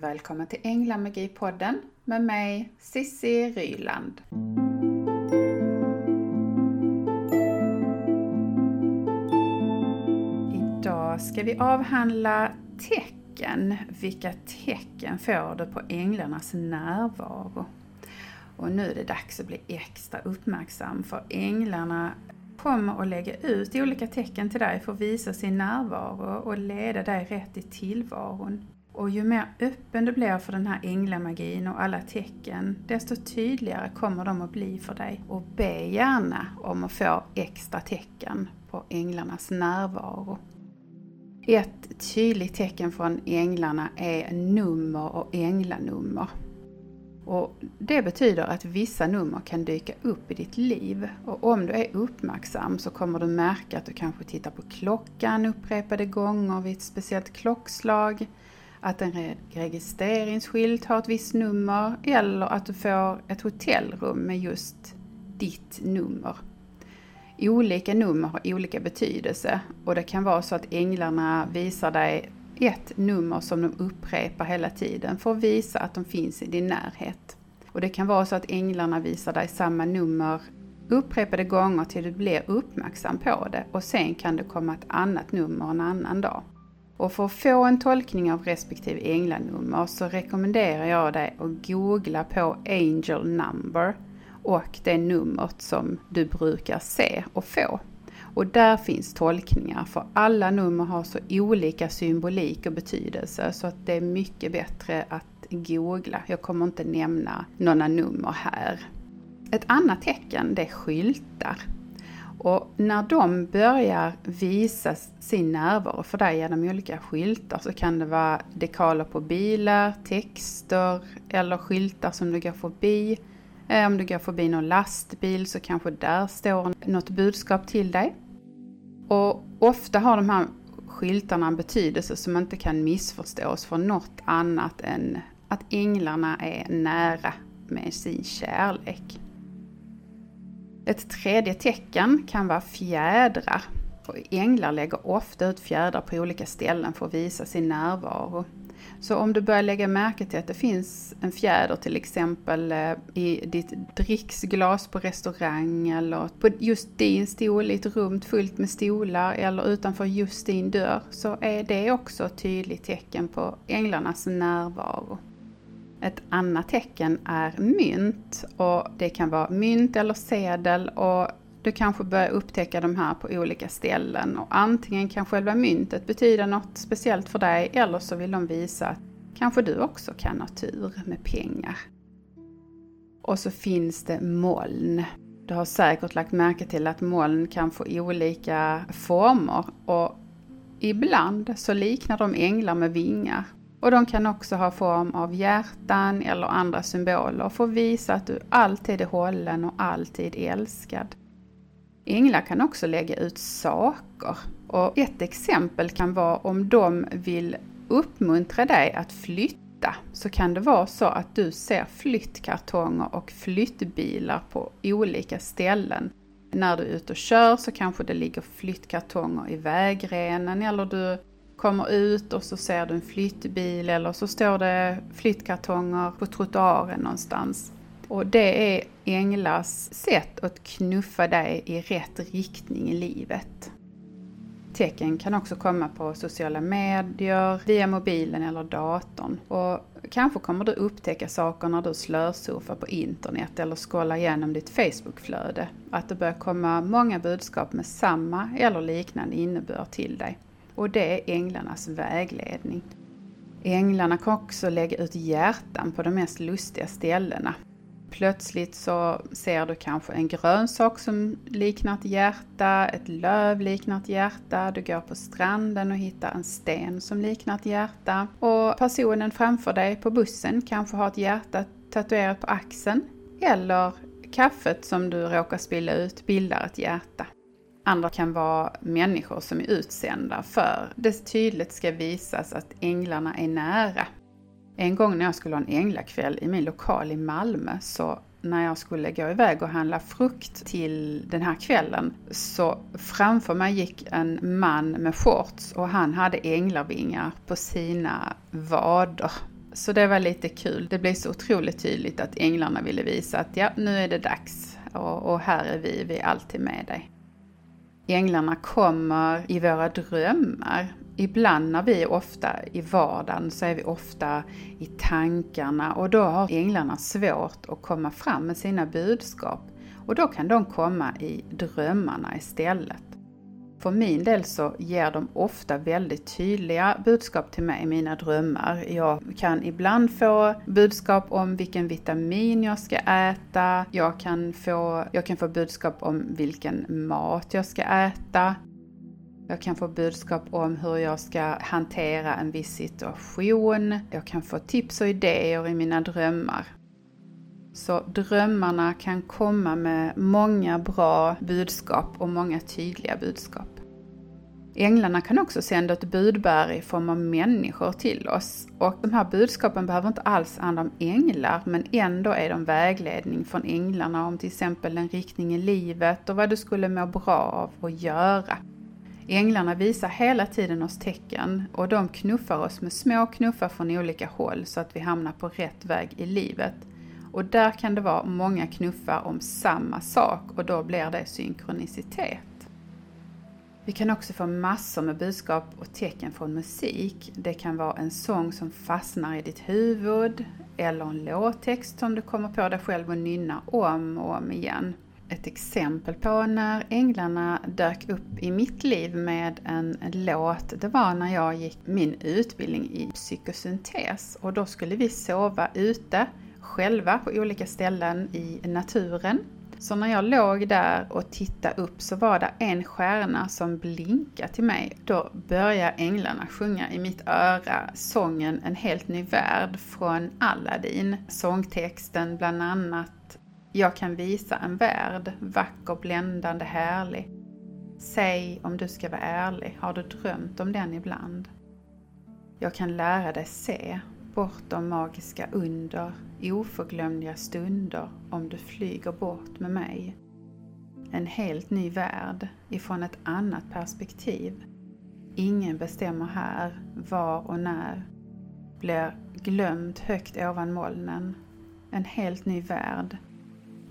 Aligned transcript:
Välkommen 0.00 0.46
till 0.46 0.60
Änglamagi-podden 0.62 1.80
med 2.04 2.24
mig 2.24 2.72
Sissi 2.78 3.50
Ryland. 3.50 4.20
Idag 10.54 11.20
ska 11.20 11.42
vi 11.42 11.56
avhandla 11.58 12.52
tecken. 12.78 13.76
Vilka 14.00 14.32
tecken 14.66 15.18
får 15.18 15.54
du 15.58 15.66
på 15.66 15.80
änglarnas 15.88 16.52
närvaro? 16.54 17.66
Och 18.56 18.72
nu 18.72 18.90
är 18.90 18.94
det 18.94 19.04
dags 19.04 19.40
att 19.40 19.46
bli 19.46 19.60
extra 19.66 20.20
uppmärksam 20.20 21.02
för 21.02 21.24
änglarna 21.30 22.12
kommer 22.56 23.02
att 23.02 23.08
lägga 23.08 23.36
ut 23.36 23.74
olika 23.74 24.06
tecken 24.06 24.50
till 24.50 24.60
dig 24.60 24.80
för 24.80 24.92
att 24.92 25.00
visa 25.00 25.32
sin 25.32 25.58
närvaro 25.58 26.38
och 26.38 26.58
leda 26.58 27.02
dig 27.02 27.26
rätt 27.30 27.56
i 27.56 27.62
tillvaron. 27.62 28.66
Och 28.98 29.10
ju 29.10 29.24
mer 29.24 29.46
öppen 29.60 30.04
du 30.04 30.12
blir 30.12 30.38
för 30.38 30.52
den 30.52 30.66
här 30.66 30.80
änglamagin 30.82 31.66
och 31.66 31.82
alla 31.82 32.00
tecken, 32.00 32.76
desto 32.86 33.16
tydligare 33.16 33.90
kommer 33.94 34.24
de 34.24 34.42
att 34.42 34.52
bli 34.52 34.78
för 34.78 34.94
dig. 34.94 35.24
Och 35.28 35.42
be 35.56 35.86
gärna 35.86 36.46
om 36.62 36.84
att 36.84 36.92
få 36.92 37.22
extra 37.34 37.80
tecken 37.80 38.48
på 38.70 38.84
änglarnas 38.88 39.50
närvaro. 39.50 40.38
Ett 41.46 42.12
tydligt 42.14 42.54
tecken 42.54 42.92
från 42.92 43.20
änglarna 43.24 43.88
är 43.96 44.32
nummer 44.32 45.16
och 45.16 45.34
änglanummer. 45.34 46.28
Och 47.24 47.56
det 47.78 48.02
betyder 48.02 48.44
att 48.44 48.64
vissa 48.64 49.06
nummer 49.06 49.40
kan 49.40 49.64
dyka 49.64 49.92
upp 50.02 50.30
i 50.30 50.34
ditt 50.34 50.56
liv. 50.56 51.08
Och 51.24 51.44
om 51.44 51.66
du 51.66 51.72
är 51.72 51.96
uppmärksam 51.96 52.78
så 52.78 52.90
kommer 52.90 53.18
du 53.18 53.26
märka 53.26 53.78
att 53.78 53.86
du 53.86 53.92
kanske 53.92 54.24
tittar 54.24 54.50
på 54.50 54.62
klockan 54.62 55.46
upprepade 55.46 56.06
gånger 56.06 56.60
vid 56.60 56.72
ett 56.72 56.82
speciellt 56.82 57.32
klockslag. 57.32 58.26
Att 58.80 59.02
en 59.02 59.34
registreringsskylt 59.50 60.84
har 60.84 60.98
ett 60.98 61.08
visst 61.08 61.34
nummer 61.34 61.96
eller 62.02 62.46
att 62.46 62.66
du 62.66 62.74
får 62.74 63.22
ett 63.28 63.40
hotellrum 63.40 64.18
med 64.18 64.38
just 64.38 64.94
ditt 65.36 65.80
nummer. 65.82 66.36
Olika 67.38 67.94
nummer 67.94 68.28
har 68.28 68.40
olika 68.44 68.80
betydelse 68.80 69.60
och 69.84 69.94
det 69.94 70.02
kan 70.02 70.24
vara 70.24 70.42
så 70.42 70.54
att 70.54 70.66
änglarna 70.70 71.48
visar 71.52 71.90
dig 71.90 72.30
ett 72.60 72.92
nummer 72.96 73.40
som 73.40 73.62
de 73.62 73.74
upprepar 73.78 74.44
hela 74.44 74.70
tiden 74.70 75.18
för 75.18 75.32
att 75.32 75.38
visa 75.38 75.78
att 75.78 75.94
de 75.94 76.04
finns 76.04 76.42
i 76.42 76.46
din 76.46 76.66
närhet. 76.66 77.36
Och 77.72 77.80
det 77.80 77.88
kan 77.88 78.06
vara 78.06 78.26
så 78.26 78.36
att 78.36 78.50
änglarna 78.50 79.00
visar 79.00 79.32
dig 79.32 79.48
samma 79.48 79.84
nummer 79.84 80.40
upprepade 80.88 81.44
gånger 81.44 81.84
till 81.84 82.04
du 82.04 82.10
blir 82.10 82.42
uppmärksam 82.46 83.18
på 83.18 83.48
det 83.52 83.64
och 83.72 83.84
sen 83.84 84.14
kan 84.14 84.36
det 84.36 84.44
komma 84.44 84.74
ett 84.74 84.86
annat 84.86 85.32
nummer 85.32 85.70
en 85.70 85.80
annan 85.80 86.20
dag. 86.20 86.42
Och 86.98 87.12
för 87.12 87.24
att 87.24 87.32
få 87.32 87.64
en 87.64 87.78
tolkning 87.78 88.32
av 88.32 88.44
respektive 88.44 89.00
änglanummer 89.00 89.86
så 89.86 90.04
rekommenderar 90.04 90.84
jag 90.84 91.12
dig 91.12 91.36
att 91.38 91.66
googla 91.66 92.24
på 92.24 92.56
Angel 92.68 93.28
Number 93.28 93.96
och 94.42 94.78
det 94.84 94.98
numret 94.98 95.62
som 95.62 95.98
du 96.08 96.24
brukar 96.24 96.78
se 96.78 97.24
och 97.32 97.44
få. 97.44 97.80
Och 98.34 98.46
där 98.46 98.76
finns 98.76 99.14
tolkningar 99.14 99.84
för 99.84 100.06
alla 100.14 100.50
nummer 100.50 100.84
har 100.84 101.02
så 101.02 101.18
olika 101.30 101.88
symbolik 101.88 102.66
och 102.66 102.72
betydelse 102.72 103.52
så 103.52 103.66
att 103.66 103.86
det 103.86 103.92
är 103.92 104.00
mycket 104.00 104.52
bättre 104.52 105.04
att 105.08 105.46
googla. 105.50 106.22
Jag 106.26 106.42
kommer 106.42 106.66
inte 106.66 106.84
nämna 106.84 107.44
några 107.56 107.88
nummer 107.88 108.32
här. 108.32 108.80
Ett 109.50 109.64
annat 109.66 110.02
tecken 110.02 110.54
det 110.54 110.62
är 110.62 110.70
skyltar. 110.70 111.58
Och 112.38 112.74
när 112.76 113.02
de 113.02 113.46
börjar 113.46 114.12
visa 114.22 114.94
sin 115.20 115.52
närvaro 115.52 116.02
för 116.02 116.18
dig 116.18 116.36
genom 116.36 116.62
olika 116.64 116.98
skyltar 116.98 117.58
så 117.58 117.72
kan 117.72 117.98
det 117.98 118.06
vara 118.06 118.40
dekaler 118.54 119.04
på 119.04 119.20
bilar, 119.20 119.92
texter 120.04 121.00
eller 121.28 121.56
skyltar 121.56 122.10
som 122.10 122.32
du 122.32 122.40
går 122.40 122.52
förbi. 122.52 123.18
Eh, 123.68 123.86
om 123.86 123.98
du 123.98 124.06
går 124.06 124.18
förbi 124.18 124.48
någon 124.48 124.68
lastbil 124.68 125.46
så 125.46 125.60
kanske 125.60 125.90
där 125.90 126.26
står 126.26 126.74
något 126.86 127.10
budskap 127.10 127.66
till 127.66 127.90
dig. 127.90 128.16
Och 129.08 129.44
ofta 129.58 129.98
har 129.98 130.16
de 130.16 130.30
här 130.30 130.46
skyltarna 130.86 131.46
en 131.46 131.56
betydelse 131.56 132.16
som 132.16 132.36
inte 132.36 132.56
kan 132.56 132.84
missförstås 132.84 133.64
för 133.64 133.78
något 133.78 134.20
annat 134.24 134.80
än 134.80 135.18
att 135.48 135.60
änglarna 135.70 136.36
är 136.36 136.66
nära 136.68 137.32
med 137.68 137.94
sin 137.94 138.24
kärlek. 138.24 139.20
Ett 140.88 141.10
tredje 141.10 141.54
tecken 141.54 142.24
kan 142.28 142.46
vara 142.46 142.60
fjädrar. 142.60 143.62
Och 144.06 144.16
änglar 144.30 144.72
lägger 144.72 145.06
ofta 145.06 145.46
ut 145.46 145.60
fjädrar 145.60 146.00
på 146.00 146.16
olika 146.16 146.46
ställen 146.46 146.92
för 146.92 147.06
att 147.06 147.14
visa 147.14 147.44
sin 147.44 147.68
närvaro. 147.68 148.44
Så 149.00 149.16
om 149.16 149.32
du 149.32 149.40
börjar 149.40 149.62
lägga 149.62 149.88
märke 149.88 150.26
till 150.26 150.38
att 150.38 150.46
det 150.46 150.54
finns 150.54 151.14
en 151.20 151.32
fjäder 151.32 151.76
till 151.76 151.96
exempel 151.96 152.72
eh, 152.72 152.92
i 153.14 153.46
ditt 153.46 153.96
dricksglas 153.96 154.88
på 154.88 154.98
restaurang 154.98 155.88
eller 155.88 156.28
på 156.40 156.48
just 156.58 156.98
din 156.98 157.26
stol 157.26 157.70
i 157.70 157.74
ett 157.74 157.96
rum 157.96 158.20
fullt 158.20 158.58
med 158.58 158.70
stolar 158.70 159.34
eller 159.34 159.68
utanför 159.68 160.04
just 160.04 160.46
din 160.46 160.70
dörr 160.70 161.02
så 161.10 161.38
är 161.40 161.62
det 161.62 161.90
också 161.90 162.24
ett 162.24 162.36
tydligt 162.36 162.84
tecken 162.84 163.28
på 163.28 163.58
änglarnas 163.66 164.26
närvaro. 164.26 165.18
Ett 166.00 166.22
annat 166.28 166.68
tecken 166.68 167.18
är 167.24 167.54
mynt 167.58 168.44
och 168.56 168.86
det 168.98 169.10
kan 169.10 169.30
vara 169.30 169.50
mynt 169.50 169.96
eller 169.96 170.14
sedel 170.14 170.88
och 170.88 171.28
du 171.62 171.72
kanske 171.72 172.04
börjar 172.04 172.28
upptäcka 172.28 172.80
de 172.80 172.96
här 172.96 173.14
på 173.14 173.28
olika 173.30 173.68
ställen 173.68 174.38
och 174.38 174.46
antingen 174.50 175.08
kan 175.08 175.26
själva 175.26 175.54
myntet 175.54 176.06
betyda 176.06 176.46
något 176.46 176.78
speciellt 176.78 177.28
för 177.28 177.38
dig 177.38 177.70
eller 177.72 177.98
så 177.98 178.16
vill 178.16 178.30
de 178.30 178.46
visa 178.46 178.86
att 178.86 178.98
kanske 179.34 179.62
du 179.62 179.78
också 179.78 180.12
kan 180.16 180.40
ha 180.40 180.48
tur 180.48 180.92
med 181.06 181.24
pengar. 181.24 181.76
Och 183.22 183.38
så 183.38 183.50
finns 183.50 184.04
det 184.04 184.20
moln. 184.20 185.04
Du 185.46 185.54
har 185.54 185.64
säkert 185.64 186.14
lagt 186.14 186.32
märke 186.32 186.66
till 186.66 186.86
att 186.86 187.00
moln 187.00 187.46
kan 187.46 187.70
få 187.70 187.84
olika 187.88 188.84
former 188.90 189.64
och 189.86 190.18
ibland 190.80 191.52
så 191.56 191.72
liknar 191.72 192.18
de 192.18 192.34
änglar 192.34 192.74
med 192.74 192.92
vingar. 192.92 193.44
Och 193.80 193.90
de 193.90 194.06
kan 194.06 194.26
också 194.26 194.56
ha 194.56 194.70
form 194.70 195.10
av 195.10 195.34
hjärtan 195.34 196.22
eller 196.22 196.46
andra 196.46 196.82
symboler 196.82 197.48
för 197.48 197.64
att 197.64 197.70
visa 197.70 198.14
att 198.14 198.26
du 198.26 198.38
alltid 198.48 199.00
är 199.00 199.06
hållen 199.06 199.64
och 199.64 199.74
alltid 199.78 200.34
älskad. 200.36 201.16
Änglar 202.06 202.40
kan 202.40 202.60
också 202.60 202.86
lägga 202.86 203.16
ut 203.16 203.38
saker. 203.38 204.38
Och 204.66 204.98
ett 204.98 205.22
exempel 205.22 205.90
kan 205.90 206.14
vara 206.14 206.36
om 206.36 206.68
de 206.68 207.06
vill 207.12 207.56
uppmuntra 207.88 208.64
dig 208.64 208.92
att 208.92 209.12
flytta 209.12 209.94
så 210.12 210.28
kan 210.28 210.54
det 210.54 210.60
vara 210.60 210.86
så 210.86 211.04
att 211.04 211.34
du 211.34 211.52
ser 211.52 211.84
flyttkartonger 211.84 213.14
och 213.14 213.30
flyttbilar 213.30 214.42
på 214.50 214.72
olika 214.82 215.38
ställen. 215.38 216.10
När 216.52 216.76
du 216.76 216.82
är 216.82 216.86
ute 216.86 217.12
och 217.12 217.16
kör 217.16 217.56
så 217.56 217.72
kanske 217.72 218.04
det 218.04 218.14
ligger 218.14 218.42
flyttkartonger 218.42 219.50
i 219.50 219.56
vägrenen 219.56 220.62
eller 220.62 220.86
du 220.86 221.18
kommer 221.58 221.90
ut 221.90 222.32
och 222.32 222.42
så 222.42 222.56
ser 222.56 222.86
du 222.86 222.94
en 222.94 223.00
flyttbil 223.00 223.90
eller 223.90 224.12
så 224.12 224.26
står 224.26 224.58
det 224.58 224.98
flyttkartonger 225.14 226.10
på 226.10 226.26
trottoaren 226.26 227.00
någonstans. 227.00 227.72
Och 228.08 228.26
det 228.26 228.76
är 228.76 228.84
änglars 229.04 229.66
sätt 229.90 230.44
att 230.44 230.64
knuffa 230.64 231.28
dig 231.28 231.62
i 231.66 231.80
rätt 231.80 232.32
riktning 232.32 232.88
i 232.90 232.94
livet. 232.94 233.70
Tecken 234.72 235.18
kan 235.18 235.34
också 235.34 235.56
komma 235.56 235.88
på 235.88 236.14
sociala 236.14 236.60
medier, 236.60 237.60
via 237.66 237.86
mobilen 237.86 238.42
eller 238.42 238.64
datorn. 238.64 239.40
Och 239.48 239.80
kanske 240.10 240.38
kommer 240.38 240.64
du 240.64 240.72
upptäcka 240.72 241.28
saker 241.28 241.68
när 241.68 241.82
du 241.82 241.94
slösurfar 241.94 242.74
på 242.74 242.86
internet 242.86 243.58
eller 243.58 243.76
scrollar 243.76 244.16
igenom 244.16 244.52
ditt 244.52 244.70
Facebookflöde. 244.70 245.68
Att 245.90 246.08
det 246.08 246.14
börjar 246.14 246.38
komma 246.38 246.80
många 246.80 247.18
budskap 247.18 247.72
med 247.72 247.86
samma 247.86 248.50
eller 248.58 248.80
liknande 248.80 249.36
innebörd 249.36 249.90
till 249.90 250.18
dig. 250.18 250.38
Och 250.78 250.90
det 250.90 251.30
är 251.30 251.34
änglarnas 251.34 251.88
vägledning. 251.88 252.82
Änglarna 253.62 254.18
kan 254.18 254.34
också 254.34 254.70
lägga 254.70 254.96
ut 254.96 255.14
hjärtan 255.14 255.92
på 255.92 256.02
de 256.02 256.10
mest 256.10 256.40
lustiga 256.40 256.86
ställena. 256.86 257.54
Plötsligt 258.10 258.74
så 258.74 259.22
ser 259.32 259.66
du 259.66 259.74
kanske 259.74 260.12
en 260.12 260.28
grönsak 260.28 260.98
som 260.98 261.38
liknar 261.46 261.94
ett 261.94 262.04
hjärta, 262.04 262.86
ett 262.86 263.08
löv 263.08 263.60
liknar 263.60 263.98
ett 263.98 264.08
hjärta, 264.08 264.70
du 264.70 264.82
går 264.82 265.00
på 265.00 265.14
stranden 265.14 265.90
och 265.90 265.96
hittar 265.96 266.32
en 266.34 266.44
sten 266.44 267.00
som 267.00 267.20
liknar 267.20 267.54
ett 267.54 267.66
hjärta 267.66 268.28
och 268.38 268.78
personen 268.78 269.30
framför 269.30 269.72
dig 269.72 269.96
på 269.96 270.10
bussen 270.10 270.62
kanske 270.62 270.96
har 270.96 271.08
ett 271.08 271.18
hjärta 271.18 271.64
tatuerat 271.90 272.40
på 272.40 272.46
axeln 272.46 273.02
eller 273.40 273.92
kaffet 274.32 274.84
som 274.84 275.10
du 275.10 275.22
råkar 275.22 275.58
spilla 275.58 275.92
ut 275.92 276.26
bildar 276.26 276.66
ett 276.66 276.78
hjärta. 276.78 277.26
Andra 277.88 278.10
kan 278.10 278.32
vara 278.32 278.72
människor 278.80 279.40
som 279.40 279.60
är 279.60 279.70
utsända 279.70 280.42
för 280.42 280.88
det 280.96 281.12
tydligt 281.12 281.72
ska 281.72 281.90
visas 281.90 282.52
att 282.52 282.74
änglarna 282.80 283.34
är 283.34 283.48
nära 283.48 284.06
en 284.76 284.94
gång 284.94 285.18
när 285.18 285.24
jag 285.24 285.34
skulle 285.34 285.56
ha 285.56 285.62
en 285.62 285.68
änglakväll 285.68 286.38
i 286.42 286.48
min 286.48 286.64
lokal 286.64 287.12
i 287.12 287.16
Malmö 287.16 287.78
så 287.80 288.18
när 288.40 288.64
jag 288.64 288.78
skulle 288.78 289.12
gå 289.12 289.30
iväg 289.30 289.62
och 289.62 289.68
handla 289.68 290.00
frukt 290.00 290.66
till 290.66 291.24
den 291.28 291.42
här 291.42 291.54
kvällen 291.54 292.14
så 292.30 292.78
framför 292.94 293.54
mig 293.54 293.74
gick 293.74 294.08
en 294.10 294.58
man 294.58 294.90
med 294.90 295.14
shorts 295.14 295.72
och 295.72 295.88
han 295.88 296.14
hade 296.14 296.38
änglavingar 296.38 297.30
på 297.46 297.56
sina 297.56 298.36
vader. 298.50 299.32
Så 299.72 299.92
det 299.92 300.06
var 300.06 300.20
lite 300.20 300.48
kul. 300.48 300.86
Det 300.90 300.98
blev 300.98 301.14
så 301.14 301.30
otroligt 301.30 301.82
tydligt 301.82 302.20
att 302.20 302.36
änglarna 302.36 302.82
ville 302.82 303.02
visa 303.02 303.38
att 303.38 303.56
ja, 303.56 303.70
nu 303.76 303.98
är 303.98 304.08
det 304.08 304.18
dags 304.18 304.78
och, 304.92 305.22
och 305.32 305.40
här 305.40 305.64
är 305.64 305.78
vi, 305.78 306.04
vi 306.04 306.18
är 306.18 306.24
alltid 306.24 306.60
med 306.60 306.84
dig. 306.86 307.10
Änglarna 308.10 308.56
kommer 308.56 309.44
i 309.48 309.60
våra 309.60 309.88
drömmar. 309.88 310.92
Ibland 311.16 311.70
när 311.70 311.82
vi 311.82 312.02
är 312.02 312.10
ofta 312.10 312.48
i 312.72 312.80
vardagen 312.80 313.50
så 313.50 313.64
är 313.64 313.74
vi 313.74 313.84
ofta 313.84 314.42
i 314.78 314.86
tankarna 314.86 315.92
och 315.92 316.10
då 316.10 316.22
har 316.22 316.52
änglarna 316.52 316.96
svårt 316.96 317.68
att 317.68 317.82
komma 317.82 318.10
fram 318.10 318.46
med 318.46 318.56
sina 318.56 318.86
budskap. 318.86 319.60
Och 320.06 320.14
då 320.14 320.26
kan 320.26 320.48
de 320.48 320.64
komma 320.64 321.16
i 321.20 321.44
drömmarna 321.50 322.36
istället. 322.36 323.07
För 323.78 323.90
min 323.90 324.24
del 324.24 324.44
så 324.44 324.74
ger 324.78 325.10
de 325.10 325.28
ofta 325.32 325.78
väldigt 325.78 326.36
tydliga 326.36 327.00
budskap 327.04 327.50
till 327.50 327.62
mig 327.62 327.82
i 327.82 327.86
mina 327.86 328.16
drömmar. 328.16 328.84
Jag 328.88 329.22
kan 329.38 329.62
ibland 329.62 330.10
få 330.18 330.54
budskap 330.66 331.32
om 331.32 331.56
vilken 331.56 331.88
vitamin 331.88 332.62
jag 332.62 332.78
ska 332.78 332.96
äta. 332.96 333.84
Jag 333.90 334.20
kan 334.20 334.52
få, 334.52 335.04
jag 335.12 335.26
kan 335.26 335.36
få 335.36 335.48
budskap 335.48 335.96
om 336.00 336.26
vilken 336.28 336.86
mat 336.88 337.54
jag 337.54 337.66
ska 337.66 337.82
äta. 337.82 338.54
Jag 339.48 339.60
kan 339.60 339.76
få 339.76 339.88
budskap 339.88 340.42
om 340.50 340.76
hur 340.76 340.96
jag 340.96 341.20
ska 341.20 341.58
hantera 341.60 342.34
en 342.34 342.50
viss 342.50 342.76
situation. 342.76 343.98
Jag 344.10 344.24
kan 344.24 344.42
få 344.42 344.58
tips 344.58 345.00
och 345.00 345.08
idéer 345.08 345.68
i 345.68 345.74
mina 345.74 346.00
drömmar. 346.00 346.77
Så 347.72 348.00
drömmarna 348.00 348.94
kan 348.94 349.22
komma 349.22 349.76
med 349.76 350.16
många 350.16 350.78
bra 350.78 351.36
budskap 351.40 352.14
och 352.18 352.28
många 352.28 352.60
tydliga 352.60 353.16
budskap. 353.16 353.68
Änglarna 354.74 355.20
kan 355.20 355.38
också 355.38 355.62
sända 355.62 355.94
ett 355.94 356.04
budbärare 356.04 356.76
i 356.76 356.82
form 356.82 357.08
av 357.08 357.18
människor 357.18 357.92
till 357.92 358.28
oss. 358.28 358.66
Och 358.78 358.94
de 359.02 359.12
här 359.12 359.24
budskapen 359.24 359.86
behöver 359.86 360.08
inte 360.08 360.20
alls 360.20 360.58
handla 360.58 360.82
om 360.82 360.90
änglar, 360.98 361.62
men 361.64 361.84
ändå 361.92 362.30
är 362.30 362.50
de 362.50 362.64
vägledning 362.64 363.44
från 363.44 363.64
änglarna 363.64 364.26
om 364.26 364.38
till 364.38 364.46
exempel 364.46 364.98
en 364.98 365.08
riktning 365.08 365.54
i 365.54 365.58
livet 365.58 366.28
och 366.28 366.36
vad 366.36 366.50
du 366.50 366.56
skulle 366.56 366.88
må 366.88 367.06
bra 367.06 367.36
av 367.36 367.86
att 367.86 368.00
göra. 368.00 368.58
Änglarna 369.28 369.74
visar 369.74 370.08
hela 370.08 370.46
tiden 370.46 370.82
oss 370.82 370.98
tecken 370.98 371.64
och 371.72 371.88
de 371.88 372.08
knuffar 372.08 372.58
oss 372.58 372.80
med 372.80 372.92
små 372.92 373.26
knuffar 373.26 373.68
från 373.68 373.90
olika 373.90 374.26
håll 374.26 374.66
så 374.66 374.80
att 374.80 374.96
vi 374.96 375.00
hamnar 375.00 375.32
på 375.32 375.48
rätt 375.48 375.84
väg 375.84 376.14
i 376.16 376.26
livet. 376.26 376.74
Och 377.32 377.44
där 377.44 377.70
kan 377.70 377.94
det 377.94 378.00
vara 378.00 378.24
många 378.24 378.66
knuffar 378.66 379.22
om 379.24 379.40
samma 379.40 380.00
sak 380.00 380.42
och 380.56 380.64
då 380.64 380.82
blir 380.82 381.10
det 381.10 381.26
synkronicitet. 381.26 382.38
Vi 383.88 383.92
kan 383.92 384.10
också 384.10 384.32
få 384.32 384.46
massor 384.46 385.02
med 385.02 385.16
budskap 385.16 385.64
och 385.78 385.92
tecken 385.92 386.32
från 386.32 386.54
musik. 386.54 387.32
Det 387.34 387.54
kan 387.54 387.76
vara 387.76 387.92
en 387.92 388.10
sång 388.10 388.52
som 388.52 388.70
fastnar 388.70 389.36
i 389.36 389.42
ditt 389.42 389.58
huvud 389.58 390.44
eller 390.76 391.04
en 391.04 391.24
låttext 391.24 391.98
som 391.98 392.14
du 392.14 392.22
kommer 392.22 392.48
på 392.48 392.68
dig 392.68 392.78
själv 392.78 393.10
och 393.10 393.18
nynna 393.18 393.62
om 393.66 394.18
och 394.18 394.36
om 394.36 394.52
igen. 394.52 394.94
Ett 395.28 395.46
exempel 395.46 396.14
på 396.14 396.42
när 396.42 396.86
änglarna 396.88 397.60
dök 397.66 398.08
upp 398.08 398.38
i 398.38 398.50
mitt 398.50 398.84
liv 398.84 399.16
med 399.16 399.60
en 399.64 399.96
låt, 400.12 400.80
det 400.80 400.88
var 400.88 401.14
när 401.14 401.34
jag 401.34 401.54
gick 401.54 401.78
min 401.84 402.14
utbildning 402.20 402.90
i 402.90 403.10
psykosyntes 403.14 404.38
och 404.40 404.52
då 404.52 404.66
skulle 404.66 404.96
vi 404.96 405.08
sova 405.08 405.68
ute 405.74 406.26
själva 406.68 407.18
på 407.18 407.30
olika 407.30 407.66
ställen 407.66 408.28
i 408.32 408.68
naturen. 408.68 409.38
Så 409.78 409.94
när 409.96 410.08
jag 410.08 410.24
låg 410.24 410.68
där 410.68 411.06
och 411.10 411.30
tittade 411.30 411.82
upp 411.82 412.02
så 412.02 412.16
var 412.16 412.38
det 412.38 412.50
en 412.58 412.84
stjärna 412.84 413.48
som 413.48 413.78
blinkade 413.78 414.52
till 414.52 414.64
mig. 414.64 414.98
Då 415.04 415.30
började 415.48 415.94
änglarna 415.96 416.46
sjunga 416.46 416.92
i 416.92 416.98
mitt 416.98 417.22
öra 417.28 417.90
sången 417.94 418.60
En 418.64 418.74
helt 418.74 419.08
ny 419.08 419.22
värld 419.22 419.78
från 419.78 420.30
Aladdin. 420.40 421.16
Sångtexten 421.28 422.36
bland 422.36 422.62
annat 422.62 423.38
Jag 423.72 423.96
kan 423.96 424.16
visa 424.16 424.56
en 424.56 424.76
värld, 424.76 425.32
vacker, 425.40 425.96
bländande, 426.00 426.64
härlig. 426.64 427.28
Säg 427.98 428.60
om 428.62 428.76
du 428.76 428.88
ska 428.88 429.08
vara 429.08 429.20
ärlig, 429.20 429.78
har 429.80 429.92
du 429.92 430.02
drömt 430.02 430.60
om 430.60 430.72
den 430.72 430.94
ibland? 430.94 431.48
Jag 432.58 432.74
kan 432.74 432.96
lära 432.96 433.32
dig 433.32 433.44
se, 433.44 434.00
bortom 434.38 434.88
magiska 434.88 435.48
under, 435.52 436.12
oförglömliga 436.42 437.36
stunder 437.36 438.08
om 438.30 438.48
du 438.48 438.58
flyger 438.58 439.12
bort 439.12 439.60
med 439.60 439.70
mig. 439.70 440.16
En 441.10 441.26
helt 441.26 441.70
ny 441.70 441.90
värld 441.90 442.48
ifrån 442.68 443.02
ett 443.02 443.18
annat 443.22 443.70
perspektiv. 443.72 444.64
Ingen 445.34 445.78
bestämmer 445.78 446.26
här 446.26 446.80
var 447.10 447.50
och 447.50 447.60
när. 447.60 448.08
Blir 448.80 449.16
glömt 449.34 449.98
högt 449.98 450.36
ovan 450.36 450.72
molnen. 450.72 451.34
En 451.90 452.04
helt 452.04 452.44
ny 452.44 452.60
värld. 452.60 453.16